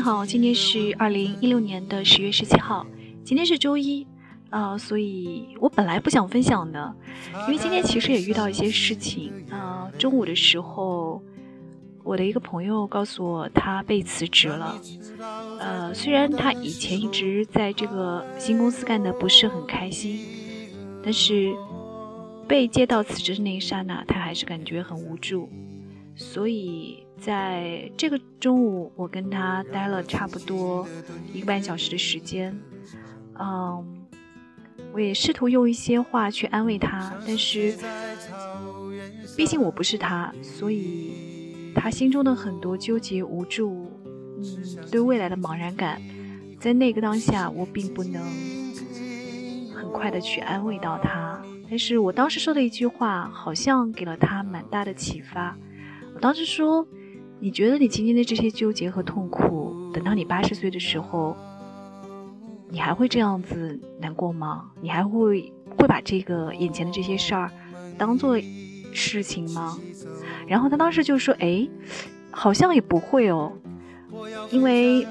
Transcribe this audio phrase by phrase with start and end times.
[0.00, 2.86] 好，今天是二零一六年的十月十七号，
[3.22, 4.06] 今天是周一，
[4.48, 6.94] 呃，所以我本来不想分享的，
[7.46, 11.22] 因为今天其实也遇到一些事情，呃，中午的时候，
[12.02, 14.80] 我的一个朋友告诉我他被辞职了，
[15.58, 20.18] 呃，虽然他以前一直在这个新公司干的不是很开心，
[21.04, 21.52] 但是
[22.48, 25.50] 被接到辞职的那一刹那，他还是感觉很无助。
[26.16, 30.86] 所以在这个中午，我跟他待了差不多
[31.32, 32.54] 一个半小时的时间，
[33.38, 34.06] 嗯，
[34.92, 37.74] 我也试图用一些话去安慰他，但是
[39.36, 43.90] 毕竟我不是他，所以他心中的很多纠结、无助，
[44.38, 44.44] 嗯，
[44.90, 46.02] 对未来的茫然感，
[46.58, 48.22] 在那个当下，我并不能
[49.74, 55.56] 很快的去安慰到他，但是我当时说的一句话，好像给了他蛮大的启发。
[56.14, 56.86] 我当时说
[57.40, 61.36] ：“你觉得你今天的这些纠结和痛苦，等到你八十岁的时候，
[62.68, 64.70] 你还会这样子难过吗？
[64.80, 67.50] 你还会会把这个眼前的这些事儿
[67.96, 68.38] 当做
[68.92, 69.78] 事情吗？”
[70.46, 71.68] 然后他当时就说：“哎，
[72.30, 73.52] 好像也不会哦，
[74.50, 75.06] 因为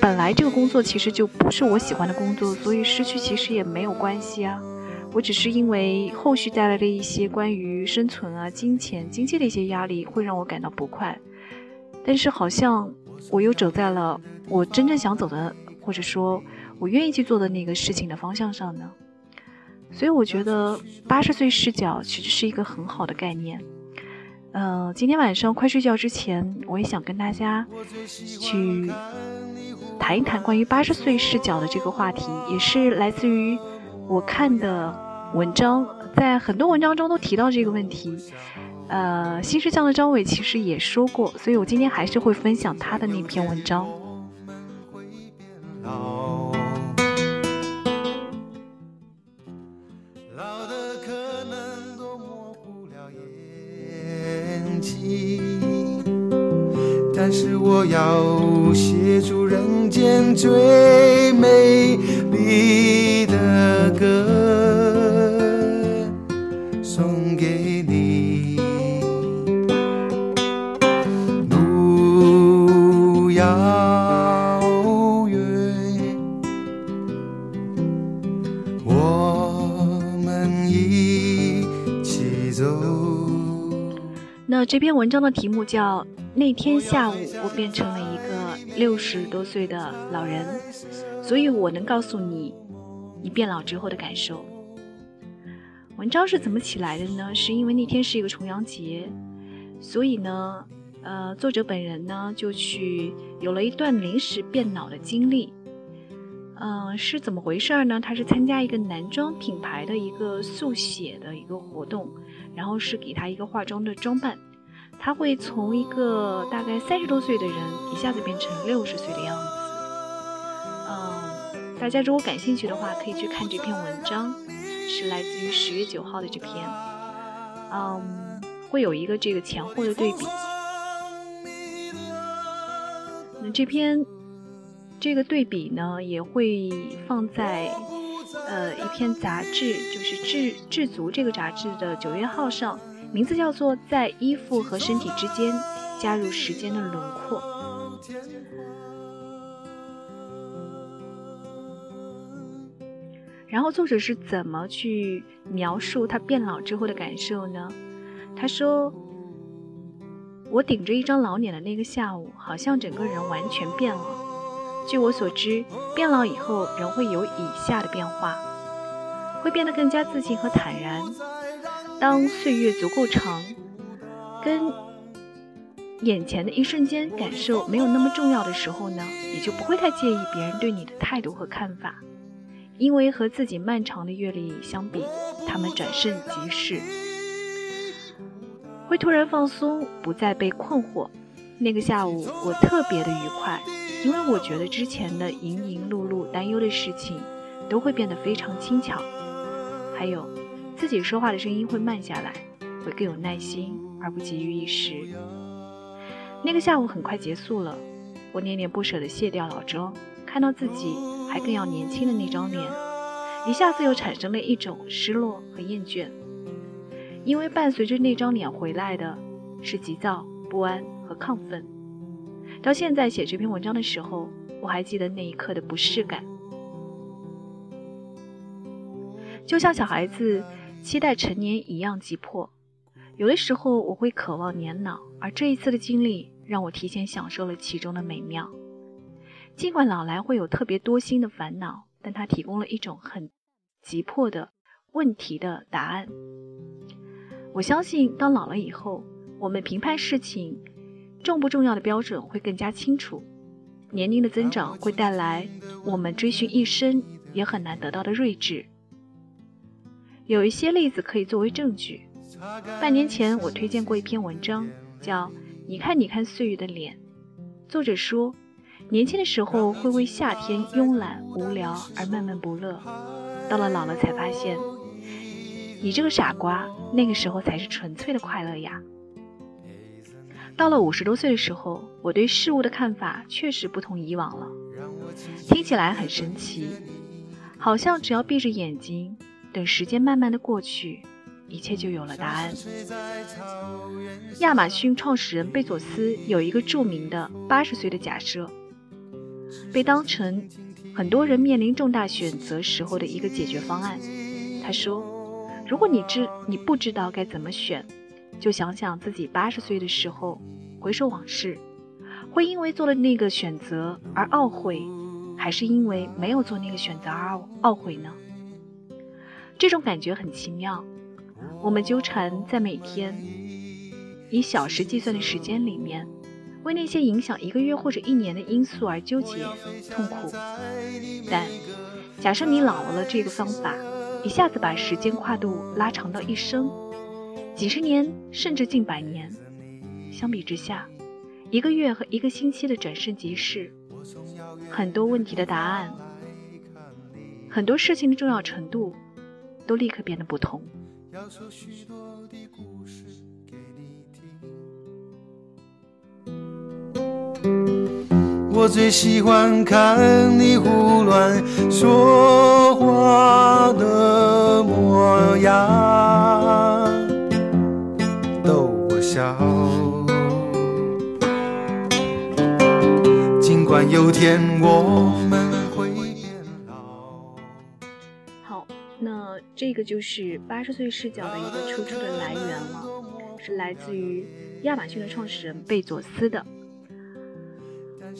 [0.00, 4.60] 本来这个工作其实就不是我喜欢的工作，所以失去其实也没有关系啊。”
[5.14, 11.16] 我只是因为后续带来的一些关于生存啊、金钱、经济的一些压力，会让我感到不快。
[12.04, 12.92] 但是好像
[13.30, 16.42] 我又走在了我真正想走的，或者说
[16.80, 18.90] 我愿意去做的那个事情的方向上呢。
[19.92, 20.76] 所以我觉得
[21.06, 23.62] 八十岁视角其实是一个很好的概念。
[24.50, 27.64] 呃，今天晚上快睡觉之前，我也想跟大家
[28.16, 28.90] 去
[30.00, 33.56] 谈一谈关于八十岁视角的这个话题，也是来自于
[34.08, 35.03] 我看的。
[35.34, 38.16] 文章在很多文章中都提到这个问题，
[38.88, 43.84] 呃，新世相的张伟其实也说过，所以我今天还是会分享他的那篇文章。
[57.16, 61.96] 但是我要写出人间最美
[62.30, 63.23] 丽
[84.66, 86.00] 这篇文章的题目叫
[86.34, 90.46] 《那天下午我变成了一个六十多岁的老人》，
[91.22, 92.54] 所以我能告诉你
[93.22, 94.44] 你变老之后的感受。
[95.96, 97.34] 文章是怎么起来的呢？
[97.34, 99.08] 是因为那天是一个重阳节，
[99.80, 100.64] 所以呢，
[101.02, 105.52] 呃，作者本人呢就去有了一段临时变老的经历。
[106.58, 108.00] 嗯，是怎么回事呢？
[108.00, 112.08] 他是参加一个男装品牌的一个速写的一个活动，
[112.54, 114.38] 然后是给他一个化妆的装扮。
[115.04, 117.54] 他会从一个大概三十多岁的人
[117.92, 119.44] 一下子变成六十岁的样子。
[120.88, 124.34] 嗯，大家如果感兴趣的话，可以去看这篇文章，
[124.88, 126.50] 是来自于十月九号的这篇。
[127.70, 130.24] 嗯，会有一个这个前后的对比。
[133.42, 134.06] 那这篇
[134.98, 136.70] 这个对比呢，也会
[137.06, 137.70] 放在
[138.48, 142.80] 呃一篇杂志，就是《制制足》这个杂志的九月号上。
[143.14, 145.54] 名字叫做在衣服和身体之间
[146.00, 147.40] 加入时间的轮廓。
[153.46, 157.68] 然后作者是怎么去描述他变老之后的感受呢？
[158.34, 158.92] 他说
[160.50, 164.02] ：“我顶着一张老脸的那个下午，好像整个人完全变了。
[164.88, 165.64] 据我所知，
[165.94, 167.28] 变老以后人会有以
[167.64, 168.36] 下的变化，
[169.40, 171.00] 会变得更加自信和坦然。”
[172.00, 173.42] 当岁月足够长，
[174.42, 174.72] 跟
[176.00, 179.02] 眼前的一瞬间感受没有那么重要的时候呢，
[179.32, 182.02] 你就不会太介意别人对你的态度和看法，
[182.76, 185.02] 因为和自己漫长的阅历相比，
[185.46, 186.80] 他们转瞬即逝，
[188.86, 191.08] 会突然放松，不再被困惑。
[191.56, 193.62] 那个下午我特别的愉快，
[194.04, 197.18] 因为我觉得之前的营营碌碌、担忧的事情，
[197.70, 199.00] 都会变得非常轻巧，
[199.96, 200.28] 还有。
[200.76, 202.32] 自己说话的声音会慢下来，
[202.84, 204.94] 会更有耐心，而不急于一时。
[206.44, 207.76] 那个下午很快结束了，
[208.32, 209.94] 我恋恋不舍地卸掉老妆，
[210.26, 210.94] 看到自己
[211.30, 212.62] 还更要年轻的那张脸，
[213.48, 216.08] 一下子又产生了一种失落和厌倦，
[217.24, 219.16] 因为伴随着那张脸回来的
[219.62, 221.64] 是急躁、不安和亢奋。
[222.60, 224.28] 到现在写这篇文章的时候，
[224.60, 226.22] 我还记得那一刻的不适感，
[229.46, 230.44] 就像小孩子
[230.84, 232.52] 期待成年一样急迫。
[233.16, 238.50] 有的时候我会渴望年老，而这一次的经历让我提前享受了其中的美妙。
[239.56, 243.30] 尽管老来会有特别多心的烦恼，但它提供了一种很
[243.80, 244.50] 急迫的
[244.92, 246.06] 问题的答案。
[247.54, 249.02] 我相信，当老了以后，
[249.38, 250.62] 我们评判事情
[251.22, 253.24] 重不重要的标准会更加清楚。
[253.90, 255.48] 年龄的增长会带来
[255.86, 257.02] 我们追寻一生
[257.32, 258.66] 也很难得到的睿智。
[260.26, 262.06] 有一些例子可以作为证据。
[262.80, 264.66] 半年前，我推荐过一篇文章，
[264.98, 265.26] 叫
[265.68, 266.94] 《你看，你看岁月的脸》。
[267.68, 268.34] 作者说，
[268.88, 272.80] 年轻的时候会为夏天慵懒无聊而闷闷不乐，
[273.50, 274.56] 到了老了才发现，
[275.82, 278.80] 你这个傻瓜，那个时候才是纯粹的快乐呀。
[280.56, 284.48] 到了五十多岁的时候，我对事物的看法确实不同以往了。
[285.48, 286.68] 听起来很神奇，
[287.58, 289.16] 好像只要闭着眼睛，
[289.54, 291.00] 等时间慢慢的过去。
[291.46, 292.52] 一切就有了答案。
[294.40, 298.50] 亚马逊创始人贝佐斯有一个著名的八十岁的假设，
[299.70, 300.48] 被当成
[300.94, 303.98] 很多人面临重大选择时候的一个解决方案。
[304.62, 305.04] 他说
[305.68, 307.86] ：“如果你知你不知道该怎么选，
[308.40, 310.40] 就想想自己八十岁的时候，
[310.80, 311.58] 回首往事，
[312.32, 314.80] 会因为做了那个选择而懊悔，
[315.36, 318.10] 还是因为没有做那个选择而懊悔呢？”
[319.58, 320.84] 这种感觉很奇妙。
[321.62, 323.14] 我们纠缠在每天
[324.30, 326.06] 以小时计算的时间里面，
[326.62, 329.44] 为那些影响一个月或者一年的因素而纠结
[329.90, 330.30] 痛苦。
[331.30, 331.46] 但
[332.20, 333.74] 假设你老了这个方法，
[334.22, 336.70] 一下子把时间跨度拉长到一生、
[337.54, 339.30] 几十年，甚至近百年。
[340.10, 340.88] 相比之下，
[341.50, 343.72] 一个月和一个星期的转瞬即逝，
[344.70, 345.92] 很多问题的答案，
[347.50, 348.94] 很多事情的重要程度，
[349.66, 350.62] 都立刻变得不同。
[351.12, 351.96] 要说许多
[352.30, 353.04] 的故事
[353.46, 354.24] 给你听。
[358.52, 365.52] 我最喜欢看你胡乱说话的模样，
[368.42, 369.36] 逗我笑。
[373.40, 375.43] 尽管有天我们。
[379.56, 382.84] 这个就是八十岁视角的一个出处的来源了，
[383.38, 384.26] 是来自于
[384.62, 386.44] 亚马逊的创始人贝佐斯的。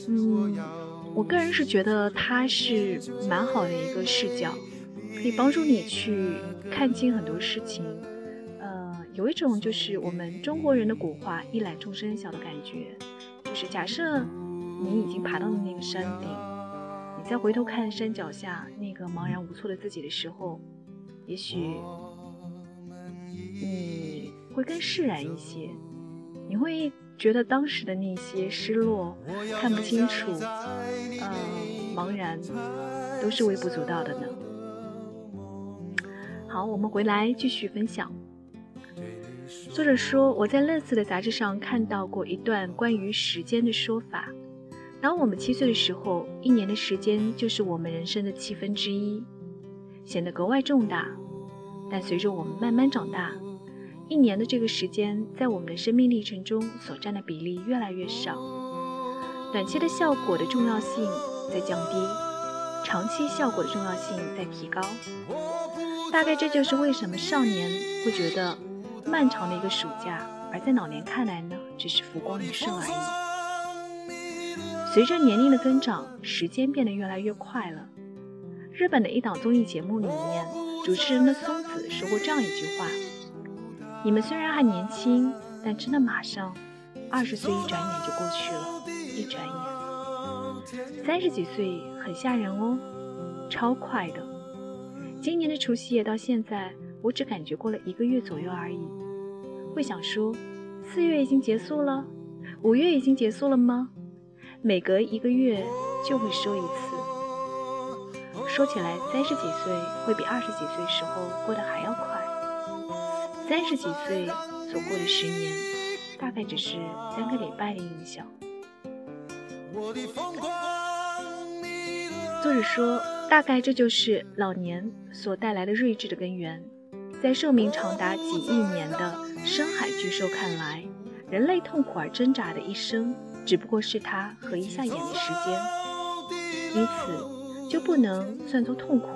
[0.08, 0.56] 嗯，
[1.12, 4.54] 我个人是觉得他是蛮好的一个视角，
[5.14, 6.36] 可以帮助你去
[6.70, 7.84] 看清很多事情。
[8.60, 12.96] 呃，有一种就是我们中国人的古话“一览众山小”的感觉，
[13.42, 14.24] 就是假设
[14.80, 16.28] 你已经爬到了那个山顶，
[17.18, 20.60] 你再回头看山脚下那个茫然无措的自己的时候。
[21.26, 21.56] 也许
[23.60, 25.70] 你会更释然一些，
[26.48, 29.16] 你会觉得当时的那些失落、
[29.60, 30.84] 看不清楚、呃
[31.96, 32.38] 茫然，
[33.22, 34.26] 都是微不足道的呢。
[36.46, 38.12] 好，我们回来继续分享。
[39.70, 44.28] 作者说，我在类似的杂志上看到过一段关于时间的说法：
[45.00, 49.24] 当我们七岁的时候，一年的时间就是我们人生的七分之一。
[50.04, 51.08] 显得格外重大，
[51.90, 53.32] 但随着我们慢慢长大，
[54.08, 58.36] 一年的这个时间在我们的生命历程中所占的比例越来越少。
[59.52, 61.06] 短期的效果的重要性
[61.50, 61.94] 在降低，
[62.84, 64.80] 长期效果的重要性在提高。
[66.12, 67.70] 大概这就是为什么少年
[68.04, 68.56] 会觉得
[69.06, 72.92] 漫长的一个暑假，而在老年看来呢，只是浮光一瞬而已。
[74.92, 77.88] 随着年龄的增长，时间变得越来越快了。
[78.72, 80.46] 日本的一档综艺节目里面，
[80.84, 82.86] 主持人的松子说过这样一句话
[84.04, 85.32] ：“你们虽然还年轻，
[85.64, 86.54] 但真的马上
[87.10, 88.84] 二十岁一转眼就过去了，
[89.16, 92.78] 一转眼三十几岁很吓人哦，
[93.48, 94.22] 超快的。
[95.22, 98.86] 今年的除夕夜到现在，我只感觉过了一个月左右而已。
[99.74, 100.34] 会想说，
[100.82, 102.04] 四月已经结束了，
[102.60, 103.88] 五月已经结束了吗？
[104.60, 105.64] 每隔一个月
[106.06, 106.94] 就会说一次。”
[108.54, 109.74] 说起来，三十几岁
[110.06, 112.04] 会比二十几岁时候过得还要快。
[113.48, 114.26] 三十几岁
[114.70, 115.52] 所过的十年，
[116.20, 116.76] 大概只是
[117.16, 118.24] 三个礼拜的印象。
[122.44, 126.62] 作者说，大概这就是老年所带来的睿智的根源。
[127.20, 130.84] 在寿命长达几亿年的深海巨兽看来，
[131.28, 135.60] 人类痛苦而挣扎的一生，只不过是他合一下眼的时间，
[136.76, 137.33] 因此
[137.74, 139.08] 就不能算作痛苦。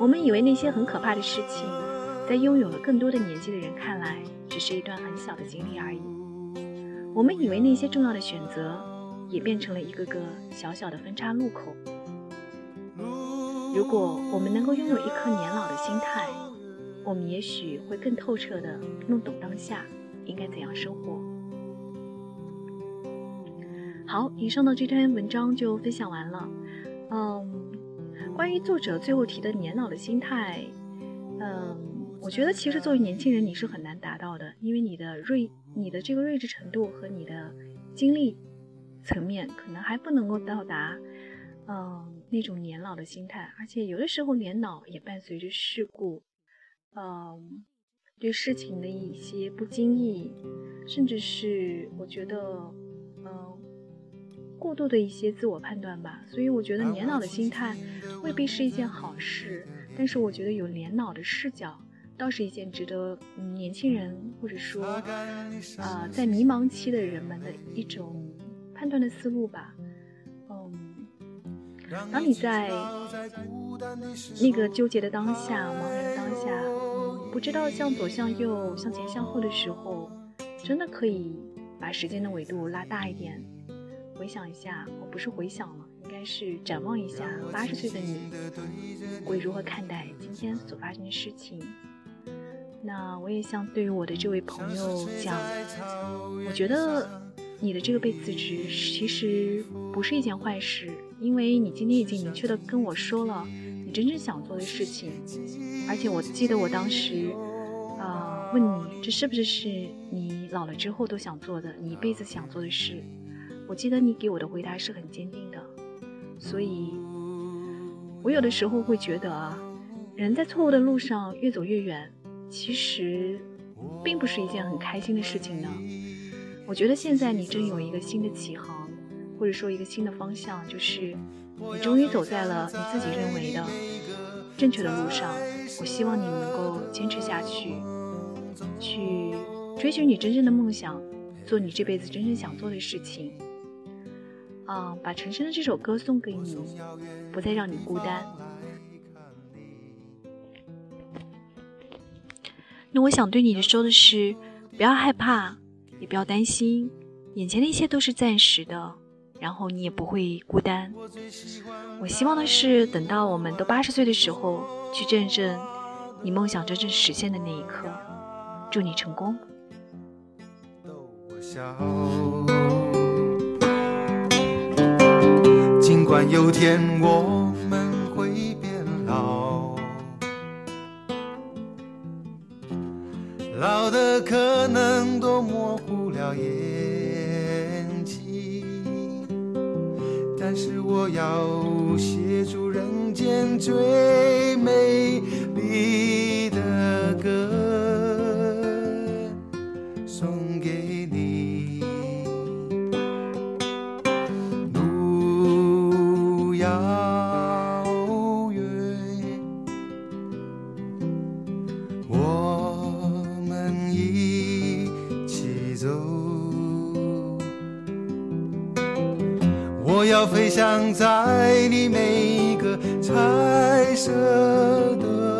[0.00, 1.64] 我们以为那些很可怕的事情，
[2.28, 6.00] 在拥有了更多的年纪的人看来，只是一段很小的经历而已。
[7.14, 8.76] 我们以为那些重要的选择，
[9.28, 10.18] 也变成了一个个
[10.50, 11.72] 小小的分岔路口。
[13.76, 16.26] 如果我们能够拥有一颗年老的心态，
[17.04, 18.76] 我们也许会更透彻地
[19.06, 19.84] 弄懂当下
[20.24, 21.20] 应该怎样生活。
[24.04, 26.48] 好，以上的这篇文章就分享完了。
[27.10, 30.64] 嗯，关于作者最后提的年老的心态，
[31.40, 35.50] 嗯，我觉得其实作为年轻人你是很难达到的，因为你的睿。
[35.78, 37.54] 你的这个睿智程度和你的
[37.94, 38.34] 经历
[39.04, 40.98] 层面，可能还不能够到达，
[41.68, 43.52] 嗯，那种年老的心态。
[43.58, 46.22] 而且有的时候年老也伴随着事故，
[46.94, 47.66] 嗯，
[48.18, 50.32] 对事情的一些不经意，
[50.86, 52.72] 甚至是我觉得，
[54.66, 56.20] 过度的一些自我判断吧。
[56.26, 57.76] 所以我觉得年老的心态
[58.24, 59.64] 未必是一件好事，
[59.96, 61.78] 但是我觉得有年老的视角。
[62.18, 63.18] 倒是一件值得
[63.54, 64.82] 年轻人或者说
[65.76, 68.26] 啊在迷茫期的人们的一种
[68.74, 69.74] 判断的思路吧。
[70.48, 71.06] 嗯，
[72.10, 72.70] 当你在
[74.40, 76.48] 那个纠结的当下、茫然的当下，
[77.30, 80.10] 不知道向左向右、向前向后的时候，
[80.64, 81.36] 真的可以
[81.78, 83.44] 把时间的维度拉大一点，
[84.26, 88.18] 回想一下，我不是回想了，应该是展望一下八十岁的你
[89.24, 91.60] 会如何看待今天所发生的事情。
[92.82, 95.38] 那我也想对于我的这位朋友讲，
[96.44, 97.08] 我觉得
[97.60, 100.90] 你的这个被辞职其实不是一件坏事，
[101.20, 105.12] 因为你今天已经明确的跟我说了你真正想做的事情，
[105.88, 107.30] 而且我记得我当时
[108.00, 109.68] 啊问你这是不是是
[110.10, 113.00] 你老了之后都想做的，你一辈子想做的事，
[113.68, 115.58] 我记得你给我的回答是很坚定的，
[116.38, 116.94] 所以
[118.22, 119.58] 我有的时候会觉得啊，
[120.14, 122.12] 人在错误的路上越走越远。
[122.48, 123.40] 其实，
[124.04, 125.68] 并不是一件很开心的事情呢。
[126.64, 128.88] 我觉得现在你正有一个新的起航，
[129.38, 131.16] 或者说一个新的方向，就是
[131.72, 133.66] 你终于走在了你自己认为的
[134.56, 135.34] 正确的路上。
[135.80, 137.74] 我希望你能够坚持下去，
[138.78, 139.34] 去
[139.76, 141.02] 追寻你真正的梦想，
[141.44, 143.32] 做你这辈子真正想做的事情。
[144.66, 146.56] 啊，把陈升的这首歌送给你，
[147.32, 148.26] 不再让你孤单。
[152.92, 154.34] 那我想对你说的是，
[154.76, 155.56] 不要害怕，
[156.00, 156.90] 也不要担心，
[157.34, 158.94] 眼前的一切都是暂时的，
[159.38, 160.92] 然后你也不会孤单。
[162.00, 165.60] 我希望的是，等到我们都八十岁的时候，去见证
[166.22, 167.88] 你梦想真正实现的那一刻。
[168.70, 169.36] 祝你成功。
[171.38, 171.60] 尽
[176.16, 178.72] 管有天我们会变
[179.04, 179.76] 老。
[183.60, 189.28] 老的可能都模糊了眼睛，
[190.40, 191.46] 但是我要
[191.98, 195.20] 写出人间最美
[195.54, 196.45] 丽
[219.96, 224.12] 我要飞翔在你每个彩色
[225.00, 225.35] 的